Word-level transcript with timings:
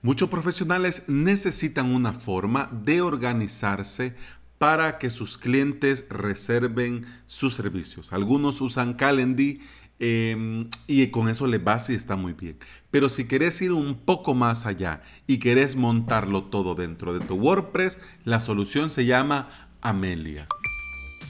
Muchos 0.00 0.28
profesionales 0.28 1.02
necesitan 1.08 1.92
una 1.92 2.12
forma 2.12 2.70
de 2.84 3.02
organizarse 3.02 4.14
para 4.58 4.98
que 4.98 5.10
sus 5.10 5.38
clientes 5.38 6.04
reserven 6.08 7.04
sus 7.26 7.54
servicios. 7.54 8.12
Algunos 8.12 8.60
usan 8.60 8.94
Calendly 8.94 9.60
em, 9.98 10.68
y 10.86 11.08
con 11.08 11.28
eso 11.28 11.48
les 11.48 11.60
va 11.66 11.78
y 11.88 11.94
está 11.94 12.14
muy 12.14 12.32
bien. 12.32 12.58
Pero 12.92 13.08
si 13.08 13.26
querés 13.26 13.60
ir 13.60 13.72
un 13.72 13.96
poco 13.96 14.34
más 14.34 14.66
allá 14.66 15.02
y 15.26 15.38
querés 15.38 15.74
montarlo 15.74 16.44
todo 16.44 16.76
dentro 16.76 17.12
de 17.12 17.24
tu 17.24 17.34
WordPress, 17.34 17.98
la 18.24 18.38
solución 18.38 18.90
se 18.90 19.04
llama 19.04 19.68
Amelia. 19.80 20.46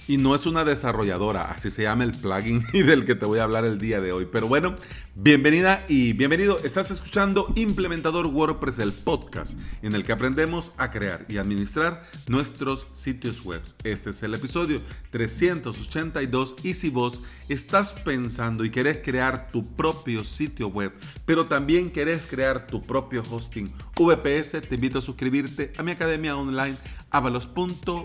Y 0.08 0.16
no 0.16 0.34
es 0.34 0.46
una 0.46 0.64
desarrolladora, 0.64 1.50
así 1.50 1.70
se 1.70 1.82
llama 1.82 2.02
el 2.02 2.12
plugin 2.12 2.64
y 2.72 2.80
del 2.80 3.04
que 3.04 3.14
te 3.14 3.26
voy 3.26 3.40
a 3.40 3.42
hablar 3.42 3.66
el 3.66 3.78
día 3.78 4.00
de 4.00 4.10
hoy. 4.10 4.26
Pero 4.32 4.48
bueno, 4.48 4.74
bienvenida 5.14 5.84
y 5.86 6.14
bienvenido. 6.14 6.58
Estás 6.64 6.90
escuchando 6.90 7.52
Implementador 7.56 8.26
WordPress, 8.26 8.78
el 8.78 8.94
podcast 8.94 9.52
en 9.82 9.94
el 9.94 10.06
que 10.06 10.12
aprendemos 10.12 10.72
a 10.78 10.90
crear 10.90 11.26
y 11.28 11.36
administrar 11.36 12.04
nuestros 12.26 12.86
sitios 12.94 13.44
web. 13.44 13.60
Este 13.84 14.08
es 14.08 14.22
el 14.22 14.32
episodio 14.32 14.80
382 15.10 16.56
y 16.62 16.72
si 16.72 16.88
vos 16.88 17.20
estás 17.50 17.92
pensando 17.92 18.64
y 18.64 18.70
querés 18.70 19.00
crear 19.04 19.48
tu 19.48 19.62
propio 19.76 20.24
sitio 20.24 20.68
web, 20.68 20.90
pero 21.26 21.44
también 21.44 21.90
querés 21.90 22.26
crear 22.26 22.66
tu 22.66 22.80
propio 22.80 23.22
hosting 23.30 23.70
VPS, 23.94 24.62
te 24.66 24.74
invito 24.74 25.00
a 25.00 25.02
suscribirte 25.02 25.70
a 25.76 25.82
mi 25.82 25.90
academia 25.90 26.34
online 26.34 26.76
avalos.sv. 27.10 27.98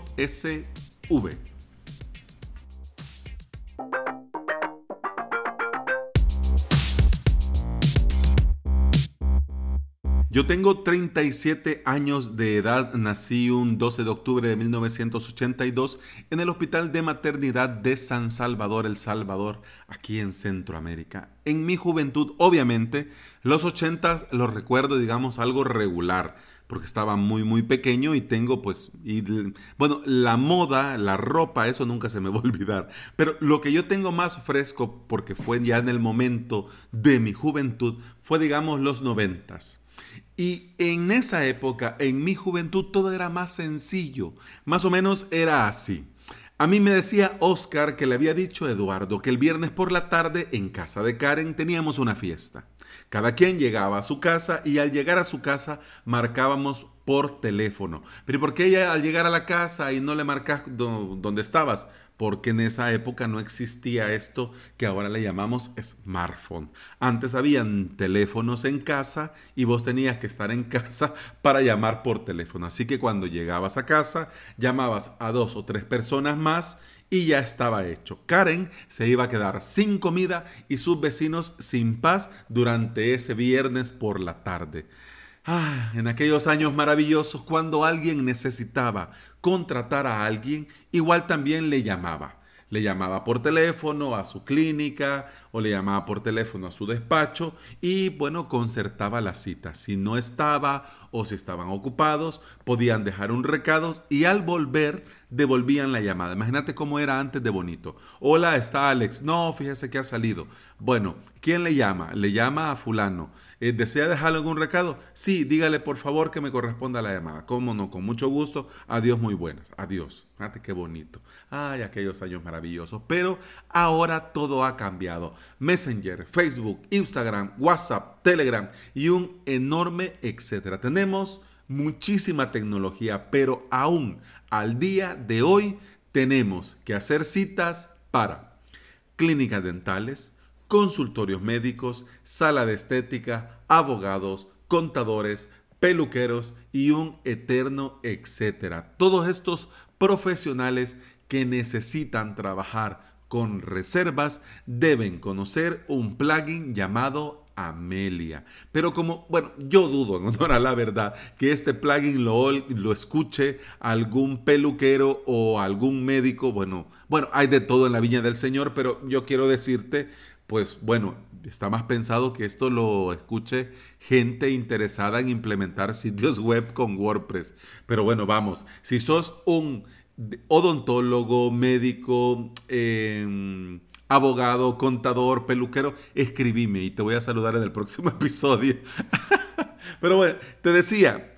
Yo 10.34 10.46
tengo 10.46 10.80
37 10.80 11.82
años 11.84 12.36
de 12.36 12.56
edad, 12.56 12.92
nací 12.94 13.50
un 13.50 13.78
12 13.78 14.02
de 14.02 14.10
octubre 14.10 14.48
de 14.48 14.56
1982 14.56 16.00
en 16.30 16.40
el 16.40 16.48
Hospital 16.48 16.90
de 16.90 17.02
Maternidad 17.02 17.68
de 17.68 17.96
San 17.96 18.32
Salvador, 18.32 18.84
El 18.84 18.96
Salvador, 18.96 19.62
aquí 19.86 20.18
en 20.18 20.32
Centroamérica. 20.32 21.28
En 21.44 21.64
mi 21.64 21.76
juventud, 21.76 22.32
obviamente, 22.38 23.12
los 23.44 23.64
80 23.64 24.26
los 24.32 24.52
recuerdo, 24.52 24.98
digamos, 24.98 25.38
algo 25.38 25.62
regular, 25.62 26.34
porque 26.66 26.86
estaba 26.86 27.14
muy, 27.14 27.44
muy 27.44 27.62
pequeño 27.62 28.16
y 28.16 28.20
tengo, 28.20 28.60
pues, 28.60 28.90
bueno, 29.78 30.02
la 30.04 30.36
moda, 30.36 30.98
la 30.98 31.16
ropa, 31.16 31.68
eso 31.68 31.86
nunca 31.86 32.10
se 32.10 32.18
me 32.18 32.30
va 32.30 32.38
a 32.38 32.42
olvidar. 32.42 32.88
Pero 33.14 33.36
lo 33.38 33.60
que 33.60 33.70
yo 33.70 33.84
tengo 33.84 34.10
más 34.10 34.42
fresco, 34.42 35.04
porque 35.06 35.36
fue 35.36 35.62
ya 35.62 35.78
en 35.78 35.88
el 35.88 36.00
momento 36.00 36.66
de 36.90 37.20
mi 37.20 37.32
juventud, 37.32 38.00
fue, 38.20 38.40
digamos, 38.40 38.80
los 38.80 39.00
noventas. 39.00 39.83
Y 40.36 40.70
en 40.78 41.10
esa 41.12 41.46
época, 41.46 41.96
en 42.00 42.24
mi 42.24 42.34
juventud, 42.34 42.86
todo 42.86 43.12
era 43.12 43.28
más 43.28 43.52
sencillo. 43.52 44.34
Más 44.64 44.84
o 44.84 44.90
menos 44.90 45.26
era 45.30 45.68
así. 45.68 46.04
A 46.56 46.66
mí 46.66 46.80
me 46.80 46.92
decía 46.92 47.36
Oscar 47.40 47.96
que 47.96 48.06
le 48.06 48.14
había 48.14 48.32
dicho 48.32 48.66
a 48.66 48.70
Eduardo 48.70 49.20
que 49.20 49.30
el 49.30 49.38
viernes 49.38 49.70
por 49.70 49.90
la 49.90 50.08
tarde 50.08 50.48
en 50.52 50.68
casa 50.68 51.02
de 51.02 51.16
Karen 51.16 51.54
teníamos 51.56 51.98
una 51.98 52.14
fiesta. 52.14 52.64
Cada 53.08 53.34
quien 53.34 53.58
llegaba 53.58 53.98
a 53.98 54.02
su 54.02 54.20
casa 54.20 54.62
y 54.64 54.78
al 54.78 54.92
llegar 54.92 55.18
a 55.18 55.24
su 55.24 55.40
casa 55.40 55.80
marcábamos 56.04 56.86
por 57.04 57.40
teléfono. 57.40 58.02
Pero 58.24 58.40
¿por 58.40 58.54
qué 58.54 58.82
al 58.84 59.02
llegar 59.02 59.26
a 59.26 59.30
la 59.30 59.46
casa 59.46 59.92
y 59.92 60.00
no 60.00 60.14
le 60.14 60.24
marcas 60.24 60.62
dónde 60.66 61.42
estabas? 61.42 61.88
porque 62.16 62.50
en 62.50 62.60
esa 62.60 62.92
época 62.92 63.26
no 63.26 63.40
existía 63.40 64.12
esto 64.12 64.52
que 64.76 64.86
ahora 64.86 65.08
le 65.08 65.22
llamamos 65.22 65.72
smartphone. 65.80 66.70
Antes 67.00 67.34
habían 67.34 67.96
teléfonos 67.96 68.64
en 68.64 68.80
casa 68.80 69.32
y 69.56 69.64
vos 69.64 69.84
tenías 69.84 70.18
que 70.18 70.26
estar 70.26 70.50
en 70.52 70.64
casa 70.64 71.14
para 71.42 71.60
llamar 71.60 72.02
por 72.02 72.24
teléfono. 72.24 72.66
Así 72.66 72.86
que 72.86 72.98
cuando 72.98 73.26
llegabas 73.26 73.76
a 73.76 73.86
casa, 73.86 74.28
llamabas 74.56 75.10
a 75.18 75.32
dos 75.32 75.56
o 75.56 75.64
tres 75.64 75.84
personas 75.84 76.36
más 76.36 76.78
y 77.14 77.26
ya 77.26 77.38
estaba 77.38 77.86
hecho. 77.86 78.18
Karen 78.26 78.72
se 78.88 79.06
iba 79.06 79.22
a 79.22 79.28
quedar 79.28 79.62
sin 79.62 79.98
comida 79.98 80.46
y 80.68 80.78
sus 80.78 81.00
vecinos 81.00 81.54
sin 81.60 82.00
paz 82.00 82.28
durante 82.48 83.14
ese 83.14 83.34
viernes 83.34 83.90
por 83.90 84.18
la 84.18 84.42
tarde. 84.42 84.88
Ah, 85.44 85.92
en 85.94 86.08
aquellos 86.08 86.48
años 86.48 86.74
maravillosos 86.74 87.42
cuando 87.42 87.84
alguien 87.84 88.24
necesitaba 88.24 89.12
contratar 89.40 90.08
a 90.08 90.26
alguien, 90.26 90.66
igual 90.90 91.28
también 91.28 91.70
le 91.70 91.84
llamaba. 91.84 92.40
Le 92.68 92.82
llamaba 92.82 93.22
por 93.22 93.40
teléfono 93.40 94.16
a 94.16 94.24
su 94.24 94.42
clínica 94.42 95.30
o 95.56 95.60
le 95.60 95.70
llamaba 95.70 96.04
por 96.04 96.20
teléfono 96.20 96.66
a 96.66 96.72
su 96.72 96.84
despacho 96.84 97.54
y 97.80 98.08
bueno, 98.08 98.48
concertaba 98.48 99.20
la 99.20 99.36
cita. 99.36 99.72
Si 99.74 99.96
no 99.96 100.18
estaba 100.18 100.90
o 101.12 101.24
si 101.24 101.36
estaban 101.36 101.68
ocupados, 101.68 102.42
podían 102.64 103.04
dejar 103.04 103.30
un 103.30 103.44
recado 103.44 103.94
y 104.08 104.24
al 104.24 104.42
volver 104.42 105.04
devolvían 105.30 105.92
la 105.92 106.00
llamada. 106.00 106.34
Imagínate 106.34 106.74
cómo 106.74 106.98
era 106.98 107.20
antes 107.20 107.40
de 107.40 107.50
bonito. 107.50 107.96
Hola, 108.18 108.56
está 108.56 108.90
Alex. 108.90 109.22
No, 109.22 109.54
fíjese 109.56 109.90
que 109.90 109.98
ha 109.98 110.04
salido. 110.04 110.48
Bueno, 110.80 111.14
¿quién 111.40 111.62
le 111.62 111.74
llama? 111.74 112.12
Le 112.14 112.32
llama 112.32 112.72
a 112.72 112.76
fulano. 112.76 113.30
Eh, 113.60 113.72
¿Desea 113.72 114.08
dejarle 114.08 114.38
algún 114.38 114.58
recado? 114.58 114.98
Sí, 115.12 115.44
dígale 115.44 115.80
por 115.80 115.96
favor 115.96 116.30
que 116.30 116.40
me 116.40 116.52
corresponda 116.52 117.02
la 117.02 117.14
llamada. 117.14 117.46
¿Cómo 117.46 117.74
no? 117.74 117.90
Con 117.90 118.04
mucho 118.04 118.28
gusto. 118.28 118.68
Adiós, 118.86 119.18
muy 119.18 119.34
buenas. 119.34 119.72
Adiós. 119.76 120.26
Fíjate 120.36 120.60
qué 120.60 120.72
bonito. 120.72 121.20
Ay, 121.50 121.82
aquellos 121.82 122.20
años 122.22 122.44
maravillosos. 122.44 123.02
Pero 123.06 123.38
ahora 123.68 124.32
todo 124.32 124.64
ha 124.64 124.76
cambiado. 124.76 125.34
Messenger, 125.58 126.26
Facebook, 126.30 126.80
Instagram, 126.90 127.52
WhatsApp, 127.58 128.22
Telegram 128.22 128.70
y 128.94 129.08
un 129.08 129.40
enorme 129.46 130.14
etcétera. 130.22 130.80
Tenemos 130.80 131.40
muchísima 131.68 132.50
tecnología, 132.50 133.30
pero 133.30 133.66
aún 133.70 134.18
al 134.50 134.78
día 134.78 135.14
de 135.14 135.42
hoy 135.42 135.78
tenemos 136.12 136.76
que 136.84 136.94
hacer 136.94 137.24
citas 137.24 137.90
para 138.10 138.58
clínicas 139.16 139.62
dentales, 139.64 140.34
consultorios 140.68 141.42
médicos, 141.42 142.06
sala 142.22 142.66
de 142.66 142.74
estética, 142.74 143.60
abogados, 143.68 144.48
contadores, 144.68 145.48
peluqueros 145.80 146.56
y 146.72 146.90
un 146.90 147.18
eterno 147.24 148.00
etcétera. 148.02 148.94
Todos 148.96 149.28
estos 149.28 149.68
profesionales 149.98 150.96
que 151.28 151.44
necesitan 151.44 152.34
trabajar 152.34 153.13
con 153.28 153.60
reservas 153.60 154.40
deben 154.66 155.18
conocer 155.18 155.84
un 155.88 156.16
plugin 156.16 156.74
llamado 156.74 157.44
Amelia. 157.56 158.44
Pero 158.72 158.92
como, 158.92 159.26
bueno, 159.28 159.52
yo 159.58 159.88
dudo, 159.88 160.16
en 160.18 160.26
honor 160.26 160.52
a 160.52 160.58
la 160.58 160.74
verdad, 160.74 161.14
que 161.38 161.52
este 161.52 161.74
plugin 161.74 162.24
lo, 162.24 162.50
lo 162.50 162.92
escuche 162.92 163.60
algún 163.80 164.44
peluquero 164.44 165.22
o 165.26 165.60
algún 165.60 166.04
médico. 166.04 166.52
Bueno, 166.52 166.86
bueno, 167.08 167.28
hay 167.32 167.46
de 167.46 167.60
todo 167.60 167.86
en 167.86 167.92
la 167.92 168.00
viña 168.00 168.22
del 168.22 168.36
Señor, 168.36 168.74
pero 168.74 169.06
yo 169.08 169.24
quiero 169.24 169.48
decirte 169.48 170.08
pues 170.46 170.78
bueno, 170.82 171.14
está 171.44 171.70
más 171.70 171.84
pensado 171.84 172.32
que 172.32 172.44
esto 172.44 172.68
lo 172.70 173.12
escuche 173.12 173.70
gente 173.98 174.50
interesada 174.50 175.20
en 175.20 175.30
implementar 175.30 175.94
sitios 175.94 176.38
web 176.38 176.72
con 176.72 176.96
WordPress. 176.96 177.54
Pero 177.86 178.04
bueno, 178.04 178.26
vamos, 178.26 178.66
si 178.82 179.00
sos 179.00 179.34
un 179.46 179.84
odontólogo, 180.48 181.50
médico, 181.50 182.52
em, 182.68 183.80
abogado, 184.08 184.78
contador, 184.78 185.46
peluquero, 185.46 185.94
escribime 186.14 186.82
y 186.82 186.90
te 186.90 187.02
voy 187.02 187.14
a 187.14 187.20
saludar 187.20 187.56
en 187.56 187.62
el 187.62 187.72
próximo 187.72 188.08
episodio. 188.10 188.76
Pero 190.00 190.16
bueno, 190.16 190.36
te 190.62 190.72
decía, 190.72 191.34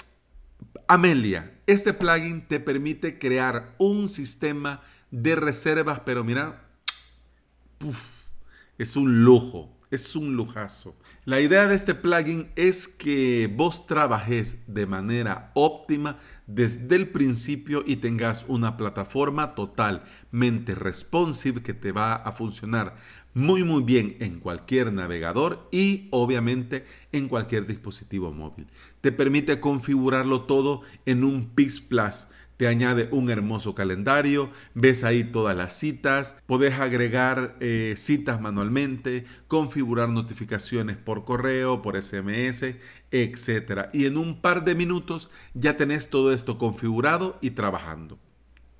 Amelia, 0.88 1.58
este 1.66 1.92
plugin 1.92 2.46
te 2.46 2.60
permite 2.60 3.18
crear 3.18 3.74
un 3.78 4.08
sistema 4.08 4.82
de 5.10 5.36
reservas, 5.36 6.00
pero 6.04 6.24
mira, 6.24 6.68
es 8.78 8.96
un 8.96 9.24
lujo, 9.24 9.75
es 9.90 10.16
un 10.16 10.36
lujazo. 10.36 10.96
La 11.24 11.40
idea 11.40 11.66
de 11.66 11.74
este 11.74 11.94
plugin 11.94 12.48
es 12.56 12.88
que 12.88 13.52
vos 13.54 13.86
trabajes 13.86 14.58
de 14.66 14.86
manera 14.86 15.50
óptima 15.54 16.18
desde 16.46 16.96
el 16.96 17.08
principio 17.08 17.82
y 17.86 17.96
tengas 17.96 18.44
una 18.48 18.76
plataforma 18.76 19.54
totalmente 19.54 20.74
responsive 20.74 21.62
que 21.62 21.74
te 21.74 21.92
va 21.92 22.14
a 22.14 22.32
funcionar 22.32 22.96
muy 23.34 23.64
muy 23.64 23.82
bien 23.82 24.16
en 24.20 24.40
cualquier 24.40 24.92
navegador 24.92 25.68
y 25.70 26.08
obviamente 26.10 26.86
en 27.12 27.28
cualquier 27.28 27.66
dispositivo 27.66 28.32
móvil. 28.32 28.66
Te 29.02 29.12
permite 29.12 29.60
configurarlo 29.60 30.42
todo 30.42 30.80
en 31.04 31.22
un 31.22 31.50
Pix 31.50 31.80
Plus 31.80 32.28
te 32.56 32.66
añade 32.66 33.08
un 33.10 33.30
hermoso 33.30 33.74
calendario, 33.74 34.50
ves 34.74 35.04
ahí 35.04 35.24
todas 35.24 35.56
las 35.56 35.78
citas, 35.78 36.36
podés 36.46 36.74
agregar 36.74 37.56
eh, 37.60 37.94
citas 37.96 38.40
manualmente, 38.40 39.24
configurar 39.48 40.08
notificaciones 40.08 40.96
por 40.96 41.24
correo, 41.24 41.82
por 41.82 42.00
SMS, 42.00 42.76
etc. 43.10 43.88
Y 43.92 44.06
en 44.06 44.16
un 44.16 44.40
par 44.40 44.64
de 44.64 44.74
minutos 44.74 45.30
ya 45.54 45.76
tenés 45.76 46.10
todo 46.10 46.32
esto 46.32 46.58
configurado 46.58 47.38
y 47.40 47.50
trabajando. 47.50 48.18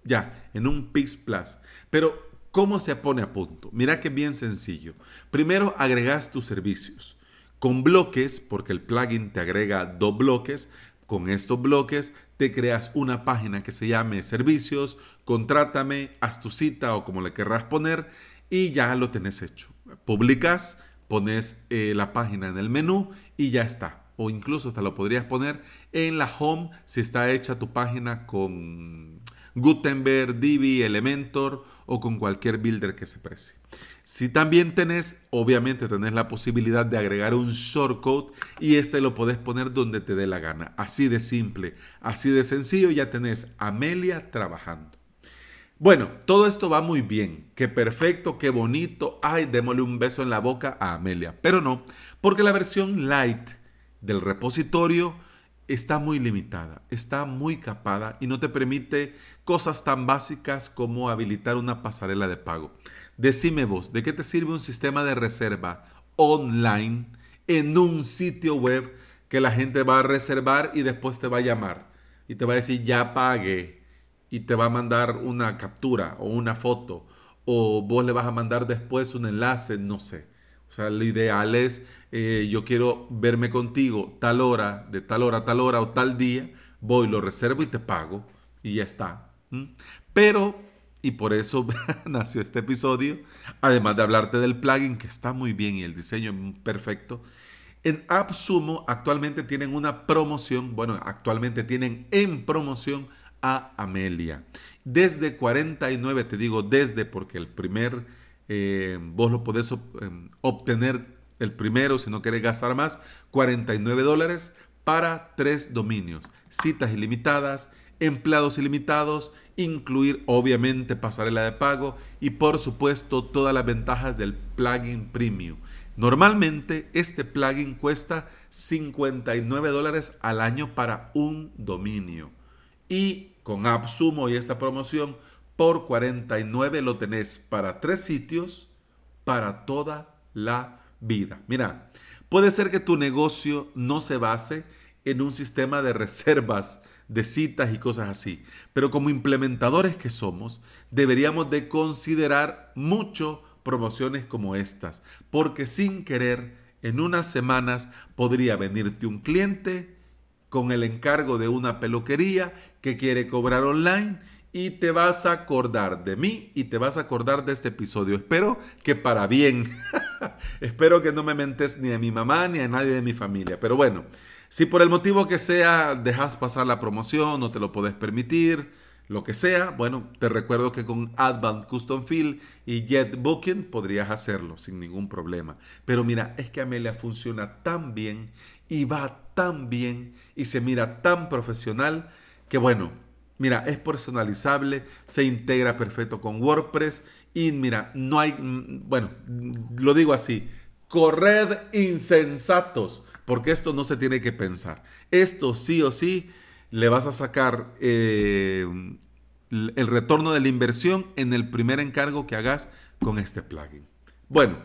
Ya, 0.04 0.48
en 0.54 0.66
un 0.66 0.92
Pix 0.92 1.16
Plus. 1.16 1.58
Pero, 1.90 2.30
¿cómo 2.52 2.80
se 2.80 2.96
pone 2.96 3.22
a 3.22 3.32
punto? 3.32 3.70
Mira 3.72 4.00
que 4.00 4.08
bien 4.08 4.34
sencillo. 4.34 4.94
Primero 5.30 5.74
agregas 5.78 6.30
tus 6.30 6.46
servicios 6.46 7.16
con 7.58 7.82
bloques, 7.82 8.40
porque 8.40 8.72
el 8.72 8.82
plugin 8.82 9.32
te 9.32 9.40
agrega 9.40 9.84
dos 9.86 10.16
bloques. 10.16 10.70
Con 11.06 11.28
estos 11.30 11.62
bloques 11.62 12.12
te 12.36 12.52
creas 12.52 12.90
una 12.94 13.24
página 13.24 13.62
que 13.62 13.72
se 13.72 13.88
llame 13.88 14.22
servicios, 14.22 14.98
contrátame, 15.24 16.12
haz 16.20 16.40
tu 16.40 16.50
cita 16.50 16.94
o 16.94 17.04
como 17.04 17.20
le 17.20 17.32
querrás 17.32 17.64
poner 17.64 18.10
y 18.50 18.70
ya 18.70 18.94
lo 18.94 19.10
tenés 19.10 19.42
hecho. 19.42 19.68
Publicas, 20.04 20.78
pones 21.08 21.64
eh, 21.70 21.92
la 21.96 22.12
página 22.12 22.48
en 22.48 22.58
el 22.58 22.70
menú 22.70 23.10
y 23.36 23.50
ya 23.50 23.62
está. 23.62 24.04
O 24.16 24.30
incluso 24.30 24.68
hasta 24.68 24.82
lo 24.82 24.94
podrías 24.94 25.24
poner 25.24 25.62
en 25.92 26.18
la 26.18 26.30
home 26.38 26.70
si 26.84 27.00
está 27.00 27.30
hecha 27.30 27.58
tu 27.58 27.72
página 27.72 28.26
con 28.26 29.20
Gutenberg, 29.56 30.38
Divi, 30.38 30.82
Elementor 30.82 31.64
o 31.86 31.98
con 31.98 32.18
cualquier 32.18 32.58
builder 32.58 32.94
que 32.94 33.06
se 33.06 33.18
precie. 33.18 33.56
Si 34.02 34.28
también 34.28 34.74
tenés, 34.74 35.26
obviamente 35.30 35.88
tenés 35.88 36.12
la 36.12 36.28
posibilidad 36.28 36.86
de 36.86 36.98
agregar 36.98 37.34
un 37.34 37.50
shortcode 37.50 38.32
y 38.60 38.76
este 38.76 39.00
lo 39.00 39.14
podés 39.14 39.38
poner 39.38 39.72
donde 39.72 40.00
te 40.00 40.14
dé 40.14 40.26
la 40.26 40.38
gana. 40.38 40.74
Así 40.76 41.08
de 41.08 41.18
simple, 41.18 41.74
así 42.00 42.30
de 42.30 42.44
sencillo, 42.44 42.90
ya 42.90 43.10
tenés 43.10 43.54
Amelia 43.58 44.30
trabajando. 44.30 44.96
Bueno, 45.78 46.10
todo 46.24 46.46
esto 46.46 46.70
va 46.70 46.80
muy 46.80 47.02
bien. 47.02 47.50
Qué 47.54 47.68
perfecto, 47.68 48.38
qué 48.38 48.50
bonito. 48.50 49.18
Ay, 49.22 49.46
démosle 49.46 49.82
un 49.82 49.98
beso 49.98 50.22
en 50.22 50.30
la 50.30 50.38
boca 50.38 50.78
a 50.80 50.94
Amelia. 50.94 51.38
Pero 51.42 51.60
no, 51.60 51.82
porque 52.20 52.42
la 52.42 52.52
versión 52.52 53.08
light 53.08 53.50
del 54.00 54.20
repositorio 54.20 55.16
está 55.68 55.98
muy 55.98 56.18
limitada, 56.18 56.82
está 56.90 57.24
muy 57.24 57.58
capada 57.58 58.16
y 58.20 58.26
no 58.26 58.40
te 58.40 58.48
permite 58.48 59.16
cosas 59.44 59.84
tan 59.84 60.06
básicas 60.06 60.70
como 60.70 61.10
habilitar 61.10 61.56
una 61.56 61.82
pasarela 61.82 62.28
de 62.28 62.36
pago. 62.36 62.72
Decime 63.16 63.64
vos, 63.64 63.92
¿de 63.92 64.02
qué 64.02 64.12
te 64.12 64.24
sirve 64.24 64.52
un 64.52 64.60
sistema 64.60 65.04
de 65.04 65.14
reserva 65.14 65.84
online 66.16 67.06
en 67.46 67.76
un 67.78 68.04
sitio 68.04 68.54
web 68.56 68.92
que 69.28 69.40
la 69.40 69.50
gente 69.50 69.82
va 69.82 70.00
a 70.00 70.02
reservar 70.02 70.72
y 70.74 70.82
después 70.82 71.18
te 71.18 71.28
va 71.28 71.38
a 71.38 71.42
llamar 71.42 71.90
y 72.28 72.36
te 72.36 72.44
va 72.44 72.54
a 72.54 72.56
decir 72.56 72.84
ya 72.84 73.14
pagué? 73.14 73.76
y 74.30 74.40
te 74.40 74.54
va 74.54 74.66
a 74.66 74.70
mandar 74.70 75.18
una 75.18 75.56
captura 75.56 76.16
o 76.18 76.26
una 76.26 76.54
foto 76.54 77.06
o 77.44 77.82
vos 77.82 78.04
le 78.04 78.12
vas 78.12 78.26
a 78.26 78.32
mandar 78.32 78.66
después 78.66 79.14
un 79.14 79.26
enlace, 79.26 79.78
no 79.78 79.98
sé. 80.00 80.28
O 80.68 80.72
sea, 80.72 80.90
lo 80.90 81.04
ideal 81.04 81.54
es, 81.54 81.82
eh, 82.12 82.48
yo 82.50 82.64
quiero 82.64 83.06
verme 83.10 83.50
contigo 83.50 84.16
tal 84.20 84.40
hora, 84.40 84.86
de 84.90 85.00
tal 85.00 85.22
hora 85.22 85.38
a 85.38 85.44
tal 85.44 85.60
hora 85.60 85.80
o 85.80 85.90
tal 85.90 86.18
día, 86.18 86.50
voy, 86.80 87.08
lo 87.08 87.20
reservo 87.20 87.62
y 87.62 87.66
te 87.66 87.78
pago 87.78 88.26
y 88.62 88.74
ya 88.74 88.84
está. 88.84 89.30
Pero, 90.12 90.60
y 91.02 91.12
por 91.12 91.32
eso 91.32 91.66
nació 92.04 92.40
este 92.40 92.60
episodio, 92.60 93.18
además 93.60 93.96
de 93.96 94.02
hablarte 94.02 94.38
del 94.38 94.58
plugin 94.58 94.98
que 94.98 95.06
está 95.06 95.32
muy 95.32 95.52
bien 95.52 95.76
y 95.76 95.84
el 95.84 95.94
diseño 95.94 96.54
perfecto, 96.62 97.22
en 97.84 98.04
AppSumo 98.08 98.84
actualmente 98.88 99.44
tienen 99.44 99.72
una 99.72 100.06
promoción, 100.06 100.74
bueno, 100.74 100.98
actualmente 101.04 101.62
tienen 101.62 102.08
en 102.10 102.44
promoción 102.44 103.06
a 103.42 103.72
Amelia. 103.76 104.42
Desde 104.84 105.36
49, 105.36 106.24
te 106.24 106.36
digo 106.36 106.62
desde 106.62 107.04
porque 107.04 107.38
el 107.38 107.46
primer, 107.46 108.04
eh, 108.48 108.98
vos 109.00 109.30
lo 109.30 109.44
podés 109.44 109.70
em, 110.00 110.30
obtener 110.40 111.16
el 111.38 111.52
primero 111.52 111.98
si 111.98 112.10
no 112.10 112.22
querés 112.22 112.42
gastar 112.42 112.74
más, 112.74 112.98
49 113.30 114.02
dólares 114.02 114.52
para 114.84 115.34
tres 115.36 115.74
dominios, 115.74 116.24
citas 116.48 116.92
ilimitadas, 116.92 117.70
empleados 118.00 118.58
ilimitados, 118.58 119.32
incluir 119.56 120.22
obviamente 120.26 120.96
pasarela 120.96 121.42
de 121.42 121.52
pago 121.52 121.96
y 122.20 122.30
por 122.30 122.58
supuesto 122.58 123.24
todas 123.24 123.52
las 123.54 123.64
ventajas 123.64 124.16
del 124.16 124.34
plugin 124.34 125.06
premium. 125.06 125.58
Normalmente 125.96 126.90
este 126.92 127.24
plugin 127.24 127.74
cuesta 127.74 128.28
59 128.50 129.70
dólares 129.70 130.16
al 130.20 130.40
año 130.40 130.74
para 130.74 131.10
un 131.14 131.52
dominio. 131.56 132.30
Y 132.88 133.32
con 133.42 133.66
AppSumo 133.66 134.28
y 134.28 134.34
esta 134.34 134.58
promoción, 134.58 135.16
por 135.56 135.86
49 135.86 136.82
lo 136.82 136.98
tenés 136.98 137.38
para 137.38 137.80
tres 137.80 138.02
sitios 138.02 138.68
para 139.24 139.66
toda 139.66 140.14
la 140.34 140.80
vida. 141.00 141.40
Mira, 141.48 141.90
puede 142.28 142.50
ser 142.50 142.70
que 142.70 142.80
tu 142.80 142.96
negocio 142.96 143.68
no 143.74 144.00
se 144.00 144.18
base 144.18 144.64
en 145.04 145.22
un 145.22 145.32
sistema 145.32 145.82
de 145.82 145.92
reservas, 145.92 146.82
de 147.08 147.24
citas 147.24 147.72
y 147.72 147.78
cosas 147.78 148.08
así, 148.08 148.44
pero 148.72 148.90
como 148.90 149.10
implementadores 149.10 149.96
que 149.96 150.10
somos, 150.10 150.60
deberíamos 150.90 151.50
de 151.50 151.68
considerar 151.68 152.72
mucho 152.74 153.42
promociones 153.62 154.24
como 154.24 154.56
estas, 154.56 155.02
porque 155.30 155.66
sin 155.66 156.04
querer, 156.04 156.56
en 156.82 157.00
unas 157.00 157.30
semanas 157.30 157.88
podría 158.14 158.56
venirte 158.56 159.06
un 159.06 159.20
cliente 159.20 159.96
con 160.48 160.72
el 160.72 160.84
encargo 160.84 161.38
de 161.38 161.48
una 161.48 161.80
peluquería 161.80 162.54
que 162.80 162.96
quiere 162.96 163.26
cobrar 163.26 163.64
online 163.64 164.20
y 164.56 164.70
te 164.70 164.90
vas 164.90 165.26
a 165.26 165.32
acordar 165.32 166.02
de 166.02 166.16
mí 166.16 166.50
y 166.54 166.64
te 166.64 166.78
vas 166.78 166.96
a 166.96 167.00
acordar 167.00 167.44
de 167.44 167.52
este 167.52 167.68
episodio. 167.68 168.16
Espero 168.16 168.58
que 168.82 168.94
para 168.94 169.26
bien. 169.26 169.70
Espero 170.62 171.02
que 171.02 171.12
no 171.12 171.22
me 171.22 171.34
mentes 171.34 171.76
ni 171.76 171.92
a 171.92 171.98
mi 171.98 172.10
mamá 172.10 172.48
ni 172.48 172.60
a 172.60 172.66
nadie 172.66 172.92
de 172.92 173.02
mi 173.02 173.12
familia. 173.12 173.60
Pero 173.60 173.76
bueno, 173.76 174.06
si 174.48 174.64
por 174.64 174.80
el 174.80 174.88
motivo 174.88 175.28
que 175.28 175.36
sea 175.36 175.94
dejas 175.94 176.36
pasar 176.36 176.66
la 176.66 176.80
promoción, 176.80 177.38
no 177.38 177.50
te 177.50 177.60
lo 177.60 177.70
puedes 177.70 177.92
permitir, 177.92 178.72
lo 179.08 179.24
que 179.24 179.34
sea, 179.34 179.72
bueno, 179.72 180.08
te 180.18 180.30
recuerdo 180.30 180.72
que 180.72 180.86
con 180.86 181.12
Advanced 181.18 181.68
Custom 181.68 182.06
Field 182.06 182.40
y 182.64 182.86
Jet 182.86 183.14
Booking 183.20 183.64
podrías 183.64 184.10
hacerlo 184.10 184.56
sin 184.56 184.80
ningún 184.80 185.10
problema. 185.10 185.58
Pero 185.84 186.02
mira, 186.02 186.34
es 186.38 186.48
que 186.48 186.62
Amelia 186.62 186.94
funciona 186.94 187.62
tan 187.62 187.94
bien 187.94 188.30
y 188.70 188.86
va 188.86 189.20
tan 189.34 189.68
bien 189.68 190.14
y 190.34 190.46
se 190.46 190.62
mira 190.62 191.02
tan 191.02 191.28
profesional 191.28 192.10
que 192.48 192.56
bueno, 192.56 193.04
mira, 193.38 193.64
es 193.66 193.78
personalizable, 193.78 194.84
se 195.04 195.24
integra 195.24 195.76
perfecto 195.76 196.20
con 196.20 196.42
WordPress 196.42 197.02
y 197.34 197.52
mira, 197.52 197.92
no 197.94 198.18
hay, 198.18 198.32
mm, 198.32 198.88
bueno, 198.88 199.10
lo 199.76 199.94
digo 199.94 200.12
así, 200.12 200.48
corred 200.88 201.58
insensatos, 201.72 203.02
porque 203.24 203.50
esto 203.50 203.72
no 203.72 203.84
se 203.84 203.96
tiene 203.96 204.20
que 204.20 204.32
pensar. 204.32 204.84
Esto 205.10 205.54
sí 205.54 205.82
o 205.82 205.90
sí 205.90 206.30
le 206.70 206.88
vas 206.88 207.06
a 207.06 207.12
sacar 207.12 207.74
eh, 207.80 208.66
el 209.50 209.86
retorno 209.86 210.32
de 210.32 210.40
la 210.40 210.48
inversión 210.48 211.06
en 211.16 211.32
el 211.32 211.50
primer 211.50 211.80
encargo 211.80 212.26
que 212.26 212.36
hagas 212.36 212.70
con 213.00 213.18
este 213.18 213.42
plugin. 213.42 213.86
Bueno, 214.28 214.56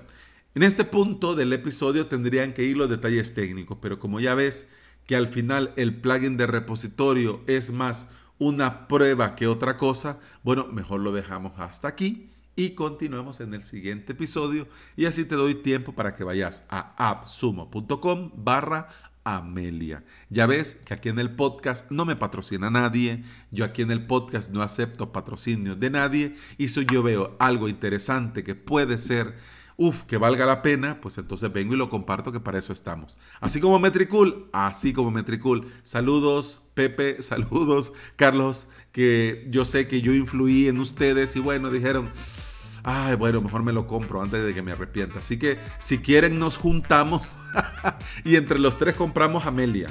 en 0.56 0.64
este 0.64 0.84
punto 0.84 1.36
del 1.36 1.54
episodio 1.54 2.08
tendrían 2.08 2.54
que 2.54 2.64
ir 2.64 2.78
los 2.78 2.90
detalles 2.90 3.34
técnicos, 3.34 3.78
pero 3.82 4.00
como 4.00 4.20
ya 4.20 4.36
ves 4.36 4.68
que 5.06 5.16
al 5.16 5.28
final 5.28 5.74
el 5.76 5.96
plugin 5.96 6.38
de 6.38 6.48
repositorio 6.48 7.42
es 7.48 7.72
más 7.72 8.08
una 8.42 8.88
prueba 8.88 9.36
que 9.36 9.46
otra 9.46 9.78
cosa, 9.78 10.18
bueno, 10.42 10.66
mejor 10.66 11.02
lo 11.02 11.12
dejamos 11.12 11.52
hasta 11.60 11.88
aquí 11.88 12.32
y 12.56 12.72
continuemos 12.72 13.40
en 13.40 13.54
el 13.54 13.62
siguiente 13.62 14.14
episodio 14.14 14.68
y 14.98 15.06
así 15.06 15.26
te 15.26 15.36
doy 15.36 15.54
tiempo 15.54 15.94
para 15.94 16.16
que 16.16 16.24
vayas 16.24 16.66
a 16.68 16.96
appsumo.com 17.12 18.32
barra 18.34 18.90
Amelia. 19.24 20.04
Ya 20.32 20.48
ves 20.48 20.74
que 20.74 20.96
aquí 20.96 21.10
en 21.10 21.20
el 21.20 21.36
podcast 21.36 21.92
no 21.92 22.04
me 22.04 22.16
patrocina 22.16 22.72
nadie, 22.72 23.24
yo 23.52 23.64
aquí 23.64 23.84
en 23.84 23.92
el 23.92 24.08
podcast 24.08 24.50
no 24.50 24.64
acepto 24.64 25.12
patrocinio 25.12 25.76
de 25.76 25.92
nadie 25.92 26.36
y 26.58 26.70
si 26.70 26.84
yo 26.88 27.04
veo 27.04 27.36
algo 27.38 27.70
interesante 27.70 28.44
que 28.44 28.56
puede 28.56 28.98
ser 28.98 29.36
Uf, 29.78 30.04
que 30.04 30.18
valga 30.18 30.46
la 30.46 30.62
pena, 30.62 31.00
pues 31.02 31.18
entonces 31.18 31.52
vengo 31.52 31.74
y 31.74 31.78
lo 31.78 31.90
comparto 31.90 32.32
que 32.32 32.40
para 32.40 32.60
eso 32.60 32.74
estamos. 32.74 33.18
Así 33.40 33.60
como 33.60 33.80
Metricool, 33.80 34.50
así 34.54 34.94
como 34.94 35.12
Metricool. 35.12 35.68
Saludos, 35.84 36.70
Pepe, 36.74 37.22
saludos, 37.22 37.94
Carlos, 38.16 38.68
que 38.92 39.48
yo 39.50 39.66
sé 39.66 39.88
que 39.88 40.02
yo 40.02 40.14
influí 40.14 40.68
en 40.68 40.80
ustedes 40.80 41.36
y 41.36 41.40
bueno, 41.40 41.70
dijeron, 41.70 42.10
ay, 42.84 43.16
bueno, 43.16 43.42
mejor 43.42 43.64
me 43.64 43.74
lo 43.74 43.88
compro 43.88 44.22
antes 44.22 44.44
de 44.44 44.54
que 44.54 44.62
me 44.62 44.72
arrepienta. 44.72 45.20
Así 45.20 45.38
que 45.40 45.60
si 45.80 46.00
quieren 46.00 46.40
nos 46.40 46.58
juntamos 46.58 47.28
y 48.26 48.36
entre 48.36 48.60
los 48.60 48.78
tres 48.78 48.96
compramos 48.96 49.46
Amelia. 49.46 49.90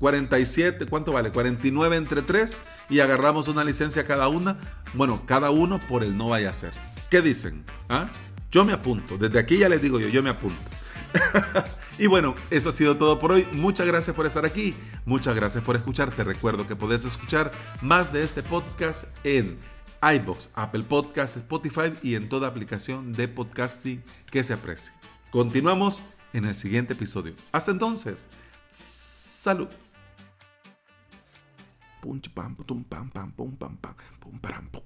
47, 0.00 0.86
¿cuánto 0.86 1.12
vale? 1.12 1.30
49 1.30 1.96
entre 1.96 2.22
tres 2.22 2.58
y 2.88 3.00
agarramos 3.00 3.48
una 3.48 3.64
licencia 3.64 4.06
cada 4.06 4.28
una. 4.28 4.58
Bueno, 4.94 5.22
cada 5.26 5.50
uno 5.50 5.78
por 5.78 6.02
el 6.02 6.16
no 6.16 6.30
vaya 6.30 6.50
a 6.50 6.54
ser. 6.54 6.72
¿Qué 7.10 7.20
dicen? 7.20 7.64
¿Ah? 7.88 8.08
Yo 8.50 8.64
me 8.64 8.72
apunto, 8.72 9.16
desde 9.16 9.38
aquí 9.38 9.58
ya 9.58 9.68
les 9.68 9.80
digo 9.80 10.00
yo, 10.00 10.08
yo 10.08 10.22
me 10.24 10.30
apunto. 10.30 10.68
y 11.98 12.06
bueno, 12.08 12.34
eso 12.50 12.70
ha 12.70 12.72
sido 12.72 12.96
todo 12.96 13.18
por 13.20 13.30
hoy. 13.30 13.46
Muchas 13.52 13.86
gracias 13.86 14.14
por 14.14 14.26
estar 14.26 14.44
aquí. 14.44 14.74
Muchas 15.04 15.36
gracias 15.36 15.62
por 15.62 15.76
escuchar. 15.76 16.10
Te 16.10 16.24
recuerdo 16.24 16.66
que 16.66 16.74
podés 16.74 17.04
escuchar 17.04 17.52
más 17.80 18.12
de 18.12 18.24
este 18.24 18.42
podcast 18.42 19.04
en 19.22 19.56
iBox, 20.02 20.50
Apple 20.54 20.82
Podcasts, 20.82 21.36
Spotify 21.36 21.92
y 22.02 22.16
en 22.16 22.28
toda 22.28 22.48
aplicación 22.48 23.12
de 23.12 23.28
podcasting 23.28 24.02
que 24.30 24.42
se 24.42 24.54
aprecie. 24.54 24.92
Continuamos 25.30 26.02
en 26.32 26.44
el 26.44 26.54
siguiente 26.56 26.94
episodio. 26.94 27.34
Hasta 27.52 27.70
entonces, 27.70 28.28
salud. 28.68 29.68
Punch 32.00 32.30
pam 32.30 32.56
pum 32.56 32.82
pam 32.82 33.10
pam 33.10 33.30
pum 33.30 33.54
pam 33.56 33.76
pam 33.76 33.94
pum 34.18 34.38
pam 34.40 34.68
pum 34.70 34.82